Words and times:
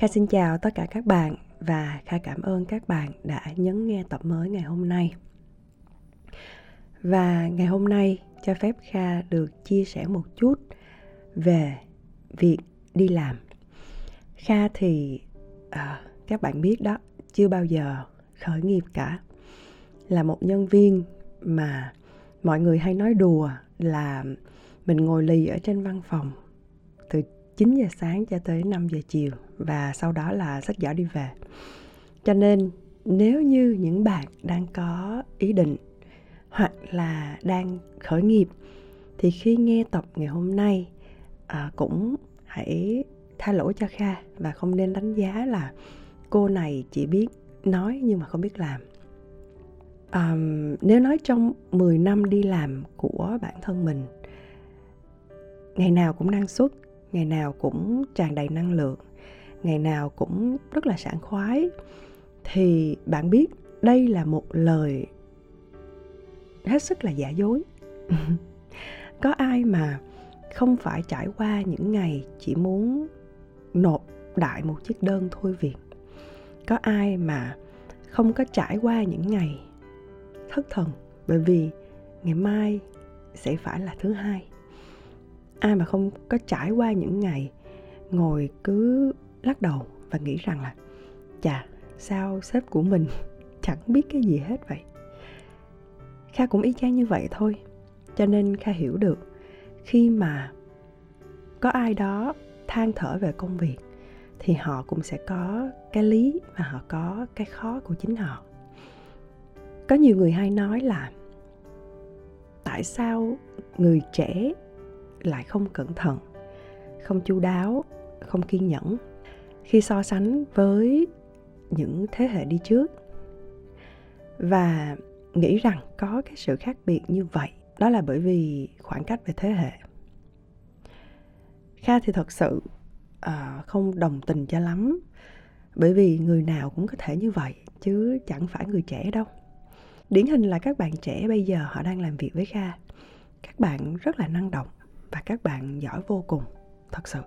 Kha 0.00 0.08
xin 0.08 0.26
chào 0.26 0.58
tất 0.58 0.74
cả 0.74 0.86
các 0.90 1.06
bạn 1.06 1.34
và 1.60 2.00
Kha 2.04 2.18
cảm 2.18 2.42
ơn 2.42 2.64
các 2.64 2.88
bạn 2.88 3.10
đã 3.24 3.42
nhấn 3.56 3.86
nghe 3.86 4.02
tập 4.08 4.24
mới 4.24 4.50
ngày 4.50 4.62
hôm 4.62 4.88
nay. 4.88 5.14
Và 7.02 7.48
ngày 7.48 7.66
hôm 7.66 7.88
nay 7.88 8.18
cho 8.42 8.54
phép 8.54 8.76
Kha 8.90 9.22
được 9.22 9.64
chia 9.64 9.84
sẻ 9.84 10.06
một 10.06 10.22
chút 10.36 10.54
về 11.34 11.76
việc 12.38 12.58
đi 12.94 13.08
làm. 13.08 13.36
Kha 14.36 14.68
thì 14.74 15.20
à, 15.70 16.00
các 16.26 16.42
bạn 16.42 16.60
biết 16.60 16.76
đó, 16.80 16.98
chưa 17.32 17.48
bao 17.48 17.64
giờ 17.64 17.96
khởi 18.44 18.62
nghiệp 18.62 18.84
cả. 18.92 19.18
Là 20.08 20.22
một 20.22 20.42
nhân 20.42 20.66
viên 20.66 21.04
mà 21.40 21.92
mọi 22.42 22.60
người 22.60 22.78
hay 22.78 22.94
nói 22.94 23.14
đùa 23.14 23.50
là 23.78 24.24
mình 24.86 24.96
ngồi 24.96 25.22
lì 25.22 25.46
ở 25.46 25.58
trên 25.58 25.82
văn 25.82 26.00
phòng 26.08 26.32
9 27.60 27.74
giờ 27.74 27.86
sáng 27.96 28.26
cho 28.26 28.38
tới 28.38 28.62
5 28.62 28.88
giờ 28.88 28.98
chiều 29.08 29.30
và 29.58 29.92
sau 29.94 30.12
đó 30.12 30.32
là 30.32 30.60
sách 30.60 30.76
giỏ 30.78 30.92
đi 30.92 31.06
về. 31.12 31.28
Cho 32.24 32.34
nên 32.34 32.70
nếu 33.04 33.42
như 33.42 33.76
những 33.80 34.04
bạn 34.04 34.24
đang 34.42 34.66
có 34.72 35.22
ý 35.38 35.52
định 35.52 35.76
hoặc 36.50 36.72
là 36.90 37.38
đang 37.42 37.78
khởi 37.98 38.22
nghiệp 38.22 38.48
thì 39.18 39.30
khi 39.30 39.56
nghe 39.56 39.84
tập 39.90 40.04
ngày 40.16 40.26
hôm 40.26 40.56
nay 40.56 40.88
à, 41.46 41.70
cũng 41.76 42.14
hãy 42.44 43.04
tha 43.38 43.52
lỗi 43.52 43.74
cho 43.74 43.86
Kha 43.90 44.14
và 44.38 44.52
không 44.52 44.76
nên 44.76 44.92
đánh 44.92 45.14
giá 45.14 45.46
là 45.46 45.72
cô 46.30 46.48
này 46.48 46.84
chỉ 46.90 47.06
biết 47.06 47.26
nói 47.64 48.00
nhưng 48.02 48.18
mà 48.18 48.26
không 48.26 48.40
biết 48.40 48.58
làm. 48.58 48.80
À, 50.10 50.36
nếu 50.80 51.00
nói 51.00 51.18
trong 51.24 51.52
10 51.72 51.98
năm 51.98 52.24
đi 52.24 52.42
làm 52.42 52.84
của 52.96 53.38
bản 53.42 53.54
thân 53.62 53.84
mình 53.84 54.06
ngày 55.76 55.90
nào 55.90 56.12
cũng 56.12 56.30
năng 56.30 56.48
suất 56.48 56.72
ngày 57.12 57.24
nào 57.24 57.52
cũng 57.52 58.04
tràn 58.14 58.34
đầy 58.34 58.48
năng 58.48 58.72
lượng, 58.72 58.98
ngày 59.62 59.78
nào 59.78 60.08
cũng 60.08 60.56
rất 60.72 60.86
là 60.86 60.96
sảng 60.96 61.20
khoái. 61.20 61.70
Thì 62.44 62.96
bạn 63.06 63.30
biết 63.30 63.46
đây 63.82 64.08
là 64.08 64.24
một 64.24 64.44
lời 64.50 65.06
hết 66.64 66.82
sức 66.82 67.04
là 67.04 67.10
giả 67.10 67.28
dối. 67.28 67.62
Có 69.22 69.32
ai 69.32 69.64
mà 69.64 70.00
không 70.54 70.76
phải 70.76 71.02
trải 71.08 71.28
qua 71.36 71.62
những 71.62 71.92
ngày 71.92 72.24
chỉ 72.38 72.54
muốn 72.54 73.06
nộp 73.74 74.06
đại 74.36 74.62
một 74.62 74.84
chiếc 74.84 75.02
đơn 75.02 75.28
thôi 75.30 75.56
việc? 75.60 75.76
Có 76.66 76.78
ai 76.82 77.16
mà 77.16 77.56
không 78.10 78.32
có 78.32 78.44
trải 78.52 78.78
qua 78.82 79.02
những 79.02 79.26
ngày 79.26 79.60
thất 80.50 80.66
thần? 80.70 80.88
Bởi 81.26 81.38
vì 81.38 81.70
ngày 82.22 82.34
mai 82.34 82.80
sẽ 83.34 83.56
phải 83.56 83.80
là 83.80 83.94
thứ 83.98 84.12
hai 84.12 84.49
ai 85.60 85.76
mà 85.76 85.84
không 85.84 86.10
có 86.28 86.38
trải 86.46 86.70
qua 86.70 86.92
những 86.92 87.20
ngày 87.20 87.50
ngồi 88.10 88.50
cứ 88.64 89.12
lắc 89.42 89.62
đầu 89.62 89.86
và 90.10 90.18
nghĩ 90.18 90.36
rằng 90.36 90.60
là, 90.62 90.74
chà, 91.40 91.66
sao 91.98 92.40
sếp 92.40 92.70
của 92.70 92.82
mình 92.82 93.06
chẳng 93.62 93.78
biết 93.86 94.02
cái 94.10 94.22
gì 94.22 94.36
hết 94.36 94.68
vậy? 94.68 94.78
Kha 96.32 96.46
cũng 96.46 96.62
y 96.62 96.72
chang 96.72 96.94
như 96.94 97.06
vậy 97.06 97.28
thôi, 97.30 97.54
cho 98.16 98.26
nên 98.26 98.56
kha 98.56 98.72
hiểu 98.72 98.96
được 98.96 99.18
khi 99.84 100.10
mà 100.10 100.52
có 101.60 101.70
ai 101.70 101.94
đó 101.94 102.34
than 102.68 102.92
thở 102.92 103.18
về 103.20 103.32
công 103.32 103.56
việc 103.56 103.76
thì 104.38 104.54
họ 104.54 104.84
cũng 104.86 105.02
sẽ 105.02 105.18
có 105.26 105.70
cái 105.92 106.02
lý 106.02 106.40
và 106.58 106.64
họ 106.64 106.80
có 106.88 107.26
cái 107.34 107.44
khó 107.44 107.80
của 107.80 107.94
chính 107.94 108.16
họ. 108.16 108.42
Có 109.88 109.96
nhiều 109.96 110.16
người 110.16 110.32
hay 110.32 110.50
nói 110.50 110.80
là, 110.80 111.10
tại 112.64 112.84
sao 112.84 113.36
người 113.78 114.00
trẻ 114.12 114.52
lại 115.22 115.44
không 115.44 115.68
cẩn 115.68 115.94
thận 115.94 116.18
không 117.02 117.20
chu 117.20 117.40
đáo 117.40 117.84
không 118.20 118.42
kiên 118.42 118.68
nhẫn 118.68 118.96
khi 119.64 119.80
so 119.80 120.02
sánh 120.02 120.44
với 120.54 121.06
những 121.70 122.06
thế 122.12 122.28
hệ 122.28 122.44
đi 122.44 122.58
trước. 122.64 122.92
Và 124.38 124.96
nghĩ 125.34 125.58
rằng 125.58 125.78
có 125.98 126.22
cái 126.24 126.36
sự 126.36 126.56
khác 126.56 126.76
biệt 126.86 127.00
như 127.08 127.24
vậy 127.24 127.48
đó 127.78 127.88
là 127.88 128.02
bởi 128.02 128.18
vì 128.18 128.68
khoảng 128.82 129.04
cách 129.04 129.26
về 129.26 129.34
thế 129.36 129.50
hệ. 129.50 129.72
Kha 131.76 132.00
thì 132.00 132.12
thật 132.12 132.32
sự 132.32 132.62
uh, 133.26 133.66
không 133.66 133.98
đồng 133.98 134.20
tình 134.26 134.46
cho 134.46 134.60
lắm 134.60 135.00
bởi 135.74 135.94
vì 135.94 136.18
người 136.18 136.42
nào 136.42 136.70
cũng 136.70 136.86
có 136.86 136.94
thể 136.98 137.16
như 137.16 137.30
vậy 137.30 137.54
chứ 137.80 138.18
chẳng 138.26 138.46
phải 138.46 138.66
người 138.66 138.82
trẻ 138.82 139.10
đâu. 139.10 139.24
Điển 140.10 140.26
hình 140.26 140.42
là 140.42 140.58
các 140.58 140.78
bạn 140.78 140.96
trẻ 140.96 141.28
bây 141.28 141.42
giờ 141.42 141.66
họ 141.70 141.82
đang 141.82 142.00
làm 142.00 142.16
việc 142.16 142.34
với 142.34 142.44
kha. 142.44 142.72
Các 143.42 143.60
bạn 143.60 143.96
rất 143.96 144.20
là 144.20 144.28
năng 144.28 144.50
động 144.50 144.66
và 145.10 145.22
các 145.26 145.42
bạn 145.42 145.82
giỏi 145.82 146.00
vô 146.06 146.24
cùng, 146.26 146.42
thật 146.92 147.08
sự. 147.08 147.20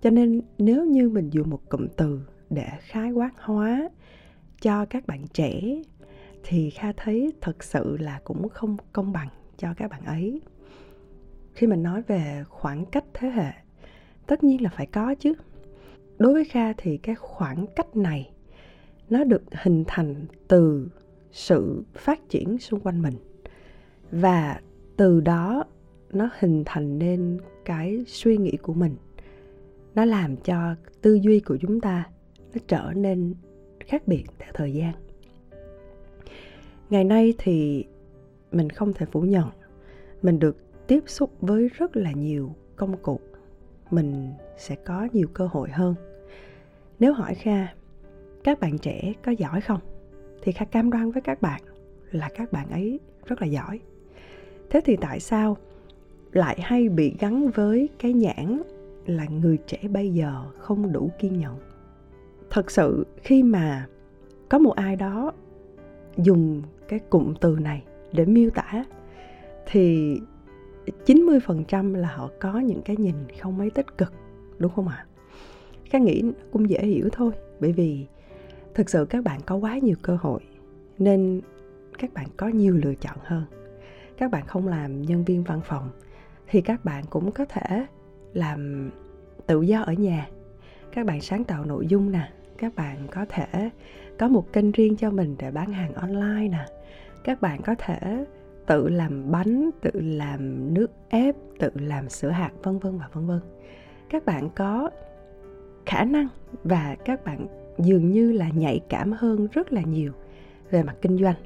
Cho 0.00 0.10
nên 0.10 0.40
nếu 0.58 0.84
như 0.84 1.08
mình 1.08 1.30
dùng 1.30 1.50
một 1.50 1.68
cụm 1.68 1.86
từ 1.96 2.20
để 2.50 2.68
khái 2.80 3.12
quát 3.12 3.30
hóa 3.36 3.88
cho 4.60 4.84
các 4.84 5.06
bạn 5.06 5.26
trẻ, 5.32 5.82
thì 6.44 6.70
kha 6.70 6.92
thấy 6.96 7.32
thật 7.40 7.64
sự 7.64 7.96
là 7.96 8.20
cũng 8.24 8.48
không 8.48 8.76
công 8.92 9.12
bằng 9.12 9.28
cho 9.56 9.74
các 9.76 9.90
bạn 9.90 10.04
ấy. 10.04 10.40
Khi 11.54 11.66
mình 11.66 11.82
nói 11.82 12.02
về 12.02 12.44
khoảng 12.48 12.84
cách 12.84 13.04
thế 13.14 13.28
hệ, 13.28 13.52
tất 14.26 14.44
nhiên 14.44 14.62
là 14.62 14.70
phải 14.70 14.86
có 14.86 15.14
chứ. 15.14 15.32
Đối 16.18 16.32
với 16.32 16.44
kha 16.44 16.72
thì 16.72 16.96
cái 16.96 17.14
khoảng 17.14 17.66
cách 17.76 17.96
này, 17.96 18.32
nó 19.10 19.24
được 19.24 19.42
hình 19.52 19.84
thành 19.86 20.26
từ 20.48 20.88
sự 21.32 21.84
phát 21.94 22.28
triển 22.28 22.58
xung 22.58 22.80
quanh 22.80 23.02
mình. 23.02 23.14
Và 24.10 24.60
từ 24.96 25.20
đó 25.20 25.64
nó 26.12 26.30
hình 26.38 26.62
thành 26.66 26.98
nên 26.98 27.38
cái 27.64 28.04
suy 28.06 28.36
nghĩ 28.36 28.56
của 28.62 28.72
mình. 28.72 28.96
Nó 29.94 30.04
làm 30.04 30.36
cho 30.36 30.74
tư 31.02 31.14
duy 31.14 31.40
của 31.40 31.56
chúng 31.56 31.80
ta 31.80 32.04
nó 32.54 32.60
trở 32.66 32.92
nên 32.96 33.34
khác 33.80 34.02
biệt 34.06 34.24
theo 34.38 34.50
thời 34.54 34.72
gian. 34.72 34.92
Ngày 36.90 37.04
nay 37.04 37.34
thì 37.38 37.84
mình 38.52 38.70
không 38.70 38.92
thể 38.92 39.06
phủ 39.12 39.20
nhận, 39.20 39.48
mình 40.22 40.38
được 40.38 40.56
tiếp 40.86 41.00
xúc 41.06 41.32
với 41.40 41.68
rất 41.68 41.96
là 41.96 42.12
nhiều 42.12 42.54
công 42.76 42.96
cụ. 42.96 43.20
Mình 43.90 44.32
sẽ 44.58 44.74
có 44.74 45.08
nhiều 45.12 45.28
cơ 45.34 45.48
hội 45.52 45.70
hơn. 45.70 45.94
Nếu 46.98 47.12
hỏi 47.12 47.34
kha, 47.34 47.66
các 48.44 48.60
bạn 48.60 48.78
trẻ 48.78 49.12
có 49.24 49.32
giỏi 49.32 49.60
không? 49.60 49.80
thì 50.42 50.52
kha 50.52 50.64
cam 50.64 50.90
đoan 50.90 51.10
với 51.10 51.22
các 51.22 51.42
bạn 51.42 51.60
là 52.10 52.28
các 52.34 52.52
bạn 52.52 52.70
ấy 52.70 53.00
rất 53.26 53.42
là 53.42 53.46
giỏi. 53.46 53.80
Thế 54.70 54.80
thì 54.84 54.96
tại 55.00 55.20
sao 55.20 55.56
lại 56.32 56.58
hay 56.62 56.88
bị 56.88 57.16
gắn 57.18 57.50
với 57.50 57.88
cái 57.98 58.12
nhãn 58.12 58.62
là 59.06 59.26
người 59.26 59.58
trẻ 59.66 59.78
bây 59.88 60.14
giờ 60.14 60.44
không 60.58 60.92
đủ 60.92 61.10
kiên 61.18 61.38
nhẫn 61.38 61.58
thật 62.50 62.70
sự, 62.70 63.06
khi 63.22 63.42
mà 63.42 63.86
có 64.48 64.58
một 64.58 64.72
ai 64.72 64.96
đó 64.96 65.32
dùng 66.16 66.62
cái 66.88 66.98
cụm 66.98 67.34
từ 67.40 67.58
này 67.60 67.84
để 68.12 68.24
miêu 68.24 68.50
tả, 68.50 68.84
thì 69.66 70.16
90% 71.06 71.94
là 71.94 72.08
họ 72.08 72.30
có 72.40 72.58
những 72.58 72.82
cái 72.82 72.96
nhìn 72.96 73.14
không 73.40 73.58
mấy 73.58 73.70
tích 73.70 73.98
cực, 73.98 74.12
đúng 74.58 74.72
không 74.72 74.88
ạ? 74.88 74.96
À? 74.96 75.06
Khá 75.84 75.98
nghĩ 75.98 76.22
cũng 76.52 76.70
dễ 76.70 76.78
hiểu 76.86 77.08
thôi, 77.12 77.32
bởi 77.60 77.72
vì 77.72 78.06
thực 78.74 78.90
sự 78.90 79.04
các 79.04 79.24
bạn 79.24 79.40
có 79.46 79.56
quá 79.56 79.78
nhiều 79.78 79.96
cơ 80.02 80.18
hội 80.20 80.40
nên 80.98 81.40
các 81.98 82.14
bạn 82.14 82.26
có 82.36 82.48
nhiều 82.48 82.76
lựa 82.76 82.94
chọn 82.94 83.16
hơn. 83.22 83.44
Các 84.16 84.30
bạn 84.30 84.46
không 84.46 84.68
làm 84.68 85.02
nhân 85.02 85.24
viên 85.24 85.44
văn 85.44 85.60
phòng 85.64 85.90
thì 86.50 86.60
các 86.60 86.84
bạn 86.84 87.04
cũng 87.10 87.32
có 87.32 87.44
thể 87.44 87.86
làm 88.32 88.90
tự 89.46 89.62
do 89.62 89.82
ở 89.82 89.92
nhà. 89.92 90.28
Các 90.92 91.06
bạn 91.06 91.20
sáng 91.20 91.44
tạo 91.44 91.64
nội 91.64 91.86
dung 91.86 92.12
nè, 92.12 92.30
các 92.58 92.74
bạn 92.74 93.06
có 93.10 93.26
thể 93.28 93.70
có 94.18 94.28
một 94.28 94.52
kênh 94.52 94.72
riêng 94.72 94.96
cho 94.96 95.10
mình 95.10 95.36
để 95.38 95.50
bán 95.50 95.72
hàng 95.72 95.94
online 95.94 96.48
nè. 96.48 96.66
Các 97.24 97.40
bạn 97.40 97.62
có 97.62 97.74
thể 97.78 98.24
tự 98.66 98.88
làm 98.88 99.30
bánh, 99.30 99.70
tự 99.80 99.90
làm 99.94 100.74
nước 100.74 100.90
ép, 101.08 101.36
tự 101.58 101.70
làm 101.74 102.08
sữa 102.08 102.30
hạt, 102.30 102.50
vân 102.62 102.78
vân 102.78 102.98
và 102.98 103.08
vân 103.12 103.26
vân. 103.26 103.40
Các 104.10 104.24
bạn 104.24 104.50
có 104.56 104.90
khả 105.86 106.04
năng 106.04 106.28
và 106.64 106.96
các 107.04 107.24
bạn 107.24 107.46
dường 107.78 108.10
như 108.10 108.32
là 108.32 108.48
nhạy 108.48 108.80
cảm 108.88 109.12
hơn 109.12 109.48
rất 109.52 109.72
là 109.72 109.82
nhiều 109.82 110.12
về 110.70 110.82
mặt 110.82 110.96
kinh 111.02 111.18
doanh. 111.18 111.36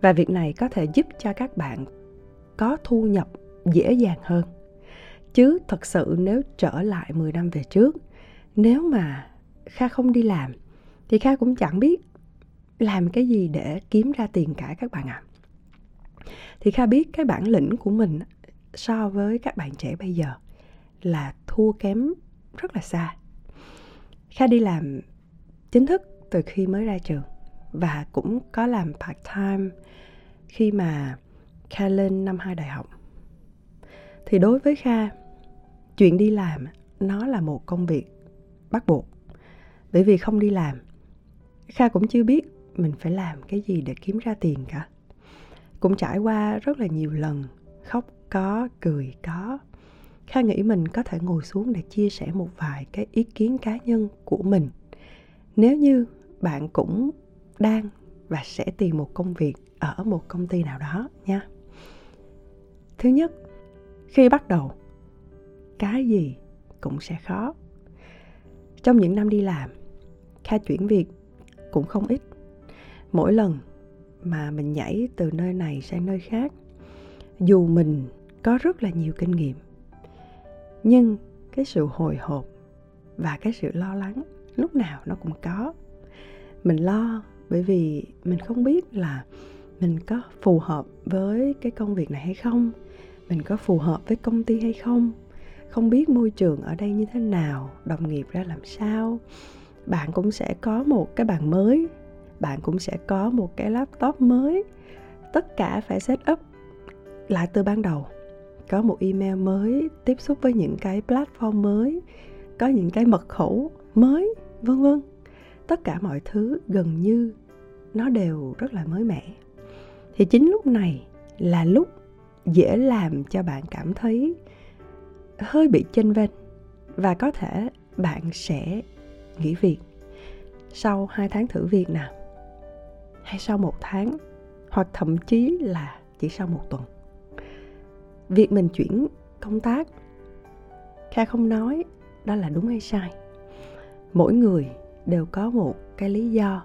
Và 0.00 0.12
việc 0.12 0.30
này 0.30 0.52
có 0.52 0.68
thể 0.68 0.86
giúp 0.94 1.06
cho 1.18 1.32
các 1.32 1.56
bạn 1.56 1.84
có 2.56 2.76
thu 2.84 3.02
nhập 3.02 3.28
dễ 3.72 3.92
dàng 3.92 4.18
hơn. 4.22 4.44
Chứ 5.34 5.58
thật 5.68 5.86
sự 5.86 6.16
nếu 6.18 6.42
trở 6.56 6.82
lại 6.82 7.10
10 7.14 7.32
năm 7.32 7.50
về 7.50 7.62
trước, 7.70 7.96
nếu 8.56 8.82
mà 8.82 9.30
kha 9.66 9.88
không 9.88 10.12
đi 10.12 10.22
làm, 10.22 10.52
thì 11.08 11.18
kha 11.18 11.36
cũng 11.36 11.56
chẳng 11.56 11.78
biết 11.78 12.00
làm 12.78 13.10
cái 13.10 13.28
gì 13.28 13.48
để 13.48 13.80
kiếm 13.90 14.12
ra 14.12 14.26
tiền 14.32 14.54
cả 14.54 14.74
các 14.78 14.90
bạn 14.90 15.06
ạ. 15.06 15.22
À. 15.22 15.26
thì 16.60 16.70
kha 16.70 16.86
biết 16.86 17.08
cái 17.12 17.24
bản 17.24 17.48
lĩnh 17.48 17.76
của 17.76 17.90
mình 17.90 18.20
so 18.74 19.08
với 19.08 19.38
các 19.38 19.56
bạn 19.56 19.74
trẻ 19.74 19.96
bây 19.96 20.14
giờ 20.14 20.32
là 21.02 21.34
thua 21.46 21.72
kém 21.72 22.12
rất 22.56 22.76
là 22.76 22.82
xa. 22.82 23.16
Kha 24.30 24.46
đi 24.46 24.60
làm 24.60 25.00
chính 25.70 25.86
thức 25.86 26.02
từ 26.30 26.42
khi 26.46 26.66
mới 26.66 26.84
ra 26.84 26.98
trường 26.98 27.22
và 27.72 28.06
cũng 28.12 28.38
có 28.52 28.66
làm 28.66 28.92
part 28.92 29.18
time 29.34 29.70
khi 30.48 30.72
mà 30.72 31.16
kha 31.70 31.88
lên 31.88 32.24
năm 32.24 32.38
hai 32.38 32.54
đại 32.54 32.68
học 32.68 32.95
thì 34.26 34.38
đối 34.38 34.58
với 34.58 34.76
kha, 34.76 35.08
chuyện 35.96 36.16
đi 36.16 36.30
làm 36.30 36.66
nó 37.00 37.26
là 37.26 37.40
một 37.40 37.66
công 37.66 37.86
việc 37.86 38.06
bắt 38.70 38.86
buộc. 38.86 39.08
Bởi 39.92 40.04
vì 40.04 40.16
không 40.16 40.38
đi 40.38 40.50
làm, 40.50 40.78
kha 41.68 41.88
cũng 41.88 42.08
chưa 42.08 42.24
biết 42.24 42.44
mình 42.76 42.92
phải 42.98 43.12
làm 43.12 43.42
cái 43.42 43.60
gì 43.60 43.80
để 43.80 43.94
kiếm 44.00 44.18
ra 44.18 44.34
tiền 44.40 44.58
cả. 44.68 44.88
Cũng 45.80 45.96
trải 45.96 46.18
qua 46.18 46.58
rất 46.58 46.78
là 46.78 46.86
nhiều 46.86 47.10
lần 47.10 47.44
khóc, 47.84 48.04
có, 48.30 48.68
cười, 48.80 49.14
có. 49.26 49.58
Kha 50.26 50.40
nghĩ 50.40 50.62
mình 50.62 50.88
có 50.88 51.02
thể 51.02 51.18
ngồi 51.22 51.44
xuống 51.44 51.72
để 51.72 51.82
chia 51.82 52.10
sẻ 52.10 52.26
một 52.34 52.48
vài 52.56 52.86
cái 52.92 53.06
ý 53.12 53.22
kiến 53.24 53.58
cá 53.58 53.78
nhân 53.84 54.08
của 54.24 54.42
mình. 54.42 54.68
Nếu 55.56 55.76
như 55.76 56.06
bạn 56.40 56.68
cũng 56.68 57.10
đang 57.58 57.88
và 58.28 58.42
sẽ 58.44 58.64
tìm 58.76 58.96
một 58.96 59.10
công 59.14 59.34
việc 59.34 59.54
ở 59.78 60.04
một 60.04 60.28
công 60.28 60.46
ty 60.46 60.62
nào 60.62 60.78
đó 60.78 61.08
nha. 61.26 61.48
Thứ 62.98 63.08
nhất 63.08 63.32
khi 64.08 64.28
bắt 64.28 64.48
đầu, 64.48 64.72
cái 65.78 66.08
gì 66.08 66.36
cũng 66.80 67.00
sẽ 67.00 67.16
khó. 67.26 67.54
Trong 68.82 68.96
những 68.96 69.14
năm 69.14 69.28
đi 69.28 69.40
làm, 69.40 69.70
kha 70.44 70.58
chuyển 70.58 70.86
việc 70.86 71.06
cũng 71.72 71.84
không 71.86 72.06
ít. 72.06 72.22
Mỗi 73.12 73.32
lần 73.32 73.58
mà 74.22 74.50
mình 74.50 74.72
nhảy 74.72 75.08
từ 75.16 75.30
nơi 75.32 75.52
này 75.52 75.80
sang 75.80 76.06
nơi 76.06 76.20
khác, 76.20 76.52
dù 77.40 77.66
mình 77.66 78.04
có 78.42 78.58
rất 78.62 78.82
là 78.82 78.90
nhiều 78.90 79.12
kinh 79.18 79.30
nghiệm, 79.30 79.56
nhưng 80.82 81.16
cái 81.52 81.64
sự 81.64 81.86
hồi 81.90 82.16
hộp 82.16 82.44
và 83.16 83.38
cái 83.40 83.52
sự 83.52 83.70
lo 83.72 83.94
lắng 83.94 84.22
lúc 84.56 84.74
nào 84.74 85.00
nó 85.06 85.14
cũng 85.14 85.32
có. 85.42 85.74
Mình 86.64 86.76
lo 86.76 87.22
bởi 87.50 87.62
vì 87.62 88.04
mình 88.24 88.38
không 88.38 88.64
biết 88.64 88.94
là 88.94 89.24
mình 89.80 90.00
có 90.00 90.22
phù 90.42 90.58
hợp 90.58 90.86
với 91.04 91.54
cái 91.60 91.72
công 91.72 91.94
việc 91.94 92.10
này 92.10 92.20
hay 92.20 92.34
không 92.34 92.70
mình 93.28 93.42
có 93.42 93.56
phù 93.56 93.78
hợp 93.78 94.00
với 94.08 94.16
công 94.16 94.44
ty 94.44 94.60
hay 94.60 94.72
không? 94.72 95.12
Không 95.68 95.90
biết 95.90 96.08
môi 96.08 96.30
trường 96.30 96.62
ở 96.62 96.74
đây 96.74 96.90
như 96.90 97.04
thế 97.12 97.20
nào? 97.20 97.70
Đồng 97.84 98.08
nghiệp 98.08 98.26
ra 98.32 98.44
làm 98.48 98.64
sao? 98.64 99.18
Bạn 99.86 100.12
cũng 100.12 100.30
sẽ 100.30 100.54
có 100.60 100.84
một 100.84 101.16
cái 101.16 101.24
bàn 101.24 101.50
mới. 101.50 101.88
Bạn 102.40 102.60
cũng 102.62 102.78
sẽ 102.78 102.98
có 103.06 103.30
một 103.30 103.56
cái 103.56 103.70
laptop 103.70 104.20
mới. 104.20 104.64
Tất 105.32 105.56
cả 105.56 105.80
phải 105.80 106.00
set 106.00 106.18
up 106.32 106.38
lại 107.28 107.46
từ 107.52 107.62
ban 107.62 107.82
đầu. 107.82 108.06
Có 108.70 108.82
một 108.82 108.96
email 109.00 109.34
mới, 109.34 109.88
tiếp 110.04 110.20
xúc 110.20 110.38
với 110.40 110.52
những 110.52 110.76
cái 110.80 111.02
platform 111.08 111.52
mới, 111.52 112.02
có 112.58 112.66
những 112.66 112.90
cái 112.90 113.04
mật 113.04 113.28
khẩu 113.28 113.70
mới, 113.94 114.34
vân 114.62 114.82
vân. 114.82 115.00
Tất 115.66 115.84
cả 115.84 115.98
mọi 116.00 116.20
thứ 116.24 116.58
gần 116.68 117.00
như 117.00 117.32
nó 117.94 118.08
đều 118.08 118.54
rất 118.58 118.74
là 118.74 118.84
mới 118.84 119.04
mẻ. 119.04 119.22
Thì 120.16 120.24
chính 120.24 120.50
lúc 120.50 120.66
này 120.66 121.06
là 121.38 121.64
lúc 121.64 121.88
dễ 122.46 122.76
làm 122.76 123.24
cho 123.24 123.42
bạn 123.42 123.62
cảm 123.70 123.94
thấy 123.94 124.34
hơi 125.38 125.68
bị 125.68 125.84
chênh 125.92 126.12
vênh 126.12 126.30
và 126.96 127.14
có 127.14 127.30
thể 127.30 127.68
bạn 127.96 128.22
sẽ 128.32 128.82
nghỉ 129.38 129.54
việc 129.54 129.78
sau 130.72 131.08
2 131.10 131.28
tháng 131.28 131.46
thử 131.46 131.66
việc 131.66 131.90
nào 131.90 132.12
hay 133.26 133.38
sau 133.38 133.58
một 133.58 133.74
tháng, 133.80 134.16
hoặc 134.70 134.88
thậm 134.92 135.18
chí 135.18 135.58
là 135.60 135.98
chỉ 136.18 136.28
sau 136.28 136.46
một 136.46 136.70
tuần. 136.70 136.82
Việc 138.28 138.52
mình 138.52 138.68
chuyển 138.68 139.06
công 139.40 139.60
tác, 139.60 139.88
kha 141.10 141.24
không 141.24 141.48
nói 141.48 141.84
đó 142.24 142.34
là 142.34 142.48
đúng 142.48 142.66
hay 142.66 142.80
sai. 142.80 143.10
Mỗi 144.12 144.32
người 144.32 144.68
đều 145.06 145.26
có 145.26 145.50
một 145.50 145.74
cái 145.96 146.08
lý 146.10 146.30
do, 146.30 146.62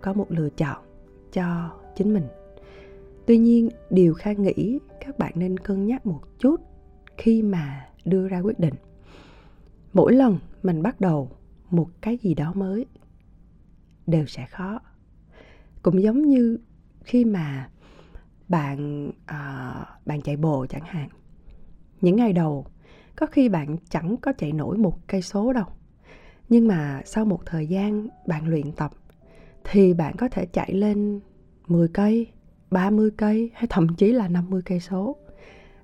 có 0.00 0.12
một 0.12 0.26
lựa 0.28 0.48
chọn 0.48 0.76
cho 1.32 1.70
chính 1.96 2.14
mình 2.14 2.26
tuy 3.26 3.38
nhiên 3.38 3.68
điều 3.90 4.14
kha 4.14 4.32
nghĩ 4.32 4.78
các 5.00 5.18
bạn 5.18 5.32
nên 5.34 5.58
cân 5.58 5.86
nhắc 5.86 6.06
một 6.06 6.20
chút 6.38 6.60
khi 7.16 7.42
mà 7.42 7.88
đưa 8.04 8.28
ra 8.28 8.40
quyết 8.40 8.58
định. 8.60 8.74
Mỗi 9.92 10.12
lần 10.12 10.38
mình 10.62 10.82
bắt 10.82 11.00
đầu 11.00 11.30
một 11.70 11.88
cái 12.00 12.16
gì 12.16 12.34
đó 12.34 12.52
mới 12.54 12.86
đều 14.06 14.26
sẽ 14.26 14.46
khó. 14.46 14.80
Cũng 15.82 16.02
giống 16.02 16.28
như 16.28 16.58
khi 17.04 17.24
mà 17.24 17.70
bạn 18.48 19.10
à, 19.26 19.74
bạn 20.06 20.22
chạy 20.22 20.36
bộ 20.36 20.66
chẳng 20.68 20.84
hạn. 20.84 21.08
Những 22.00 22.16
ngày 22.16 22.32
đầu 22.32 22.66
có 23.16 23.26
khi 23.26 23.48
bạn 23.48 23.76
chẳng 23.88 24.16
có 24.16 24.32
chạy 24.38 24.52
nổi 24.52 24.78
một 24.78 24.98
cây 25.06 25.22
số 25.22 25.52
đâu. 25.52 25.66
Nhưng 26.48 26.68
mà 26.68 27.02
sau 27.04 27.24
một 27.24 27.40
thời 27.46 27.66
gian 27.66 28.08
bạn 28.26 28.48
luyện 28.48 28.72
tập 28.72 28.90
thì 29.64 29.94
bạn 29.94 30.16
có 30.16 30.28
thể 30.28 30.46
chạy 30.46 30.74
lên 30.74 31.20
10 31.66 31.88
cây, 31.88 32.26
30 32.74 33.10
cây 33.16 33.50
hay 33.54 33.66
thậm 33.70 33.88
chí 33.96 34.12
là 34.12 34.28
50 34.28 34.62
cây 34.64 34.80
số. 34.80 35.16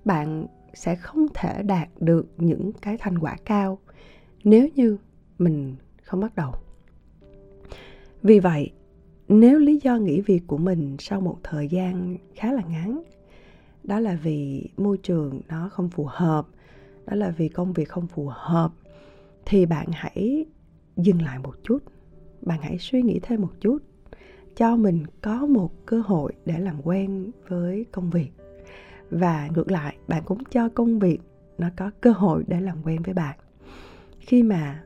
Bạn 0.04 0.46
sẽ 0.74 0.96
không 0.96 1.26
thể 1.34 1.62
đạt 1.62 1.88
được 2.00 2.26
những 2.36 2.72
cái 2.72 2.96
thành 2.98 3.18
quả 3.18 3.36
cao 3.44 3.78
nếu 4.44 4.68
như 4.74 4.96
mình 5.38 5.76
không 6.02 6.20
bắt 6.20 6.36
đầu. 6.36 6.52
Vì 8.22 8.40
vậy, 8.40 8.70
nếu 9.28 9.58
lý 9.58 9.80
do 9.82 9.96
nghỉ 9.96 10.20
việc 10.20 10.40
của 10.46 10.58
mình 10.58 10.96
sau 10.98 11.20
một 11.20 11.38
thời 11.42 11.68
gian 11.68 12.16
khá 12.34 12.52
là 12.52 12.62
ngắn 12.62 13.02
đó 13.84 14.00
là 14.00 14.18
vì 14.22 14.68
môi 14.76 14.98
trường 14.98 15.40
nó 15.48 15.68
không 15.68 15.88
phù 15.88 16.06
hợp 16.08 16.46
đó 17.06 17.16
là 17.16 17.30
vì 17.30 17.48
công 17.48 17.72
việc 17.72 17.88
không 17.88 18.06
phù 18.06 18.30
hợp 18.34 18.72
thì 19.46 19.66
bạn 19.66 19.86
hãy 19.92 20.46
dừng 20.96 21.22
lại 21.22 21.38
một 21.38 21.54
chút 21.62 21.78
bạn 22.42 22.62
hãy 22.62 22.78
suy 22.78 23.02
nghĩ 23.02 23.18
thêm 23.22 23.40
một 23.40 23.52
chút 23.60 23.78
cho 24.54 24.76
mình 24.76 25.04
có 25.22 25.46
một 25.46 25.86
cơ 25.86 26.02
hội 26.06 26.32
để 26.44 26.58
làm 26.58 26.76
quen 26.84 27.30
với 27.48 27.86
công 27.92 28.10
việc. 28.10 28.30
Và 29.10 29.48
ngược 29.54 29.70
lại, 29.70 29.96
bạn 30.08 30.22
cũng 30.26 30.44
cho 30.44 30.68
công 30.68 30.98
việc 30.98 31.20
nó 31.58 31.68
có 31.76 31.90
cơ 32.00 32.10
hội 32.10 32.44
để 32.46 32.60
làm 32.60 32.76
quen 32.84 33.02
với 33.02 33.14
bạn. 33.14 33.38
Khi 34.20 34.42
mà 34.42 34.84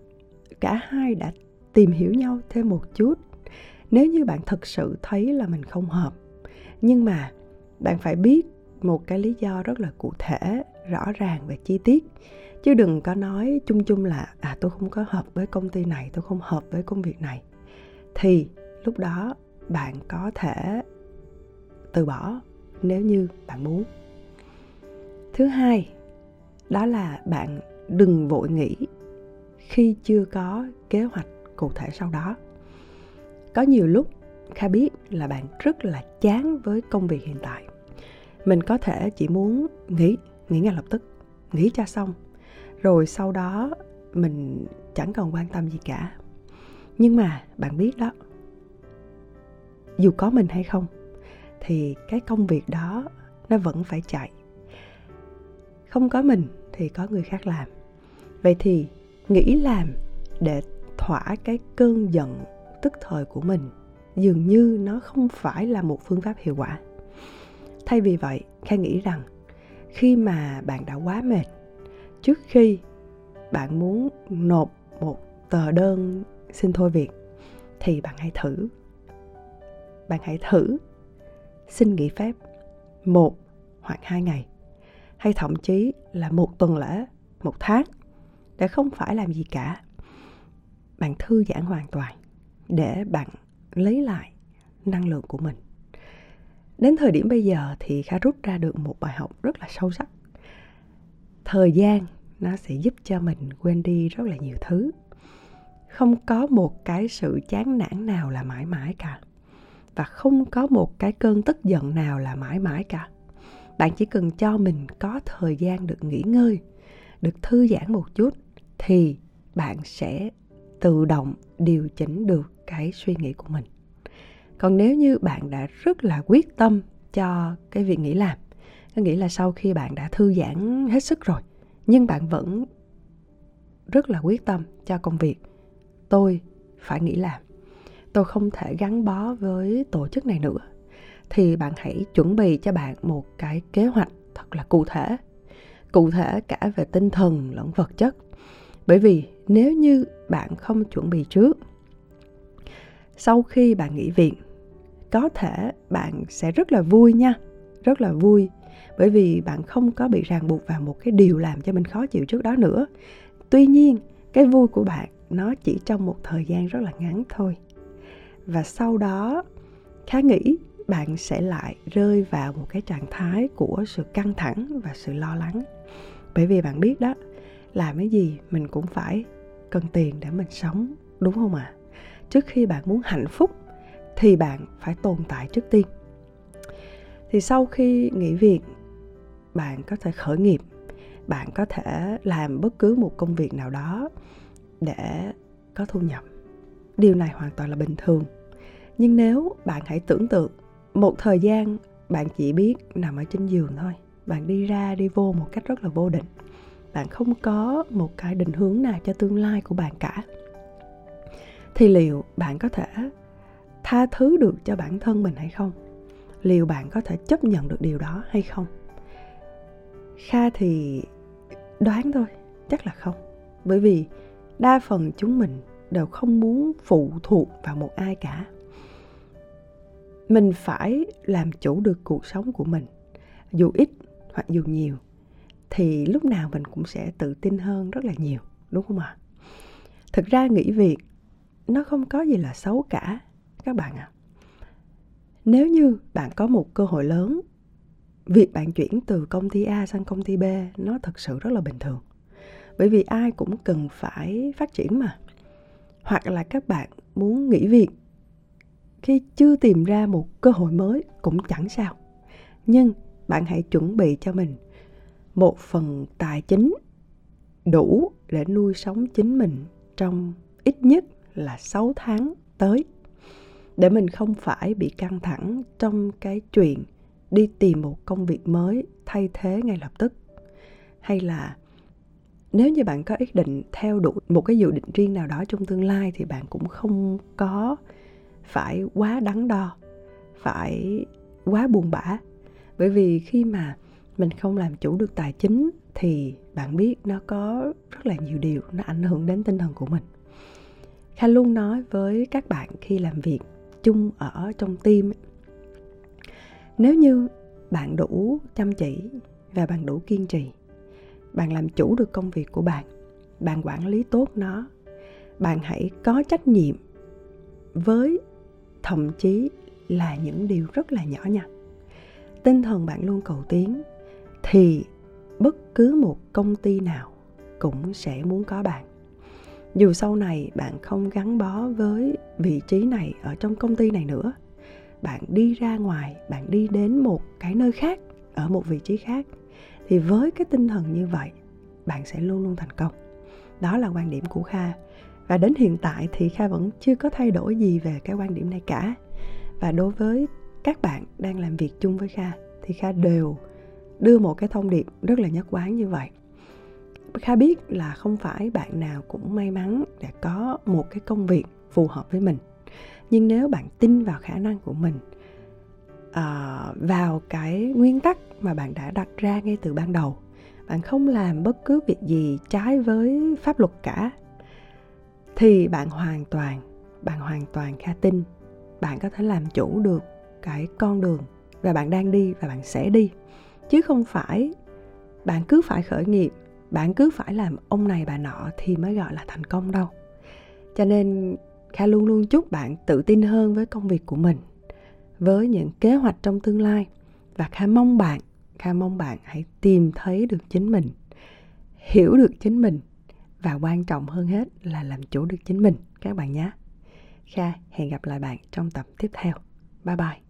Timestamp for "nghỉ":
39.89-40.17, 40.49-40.61, 41.53-41.71, 81.95-82.09, 116.05-116.23, 127.99-128.15, 137.01-137.15, 153.97-154.11, 188.15-188.35, 240.47-240.71, 257.51-257.67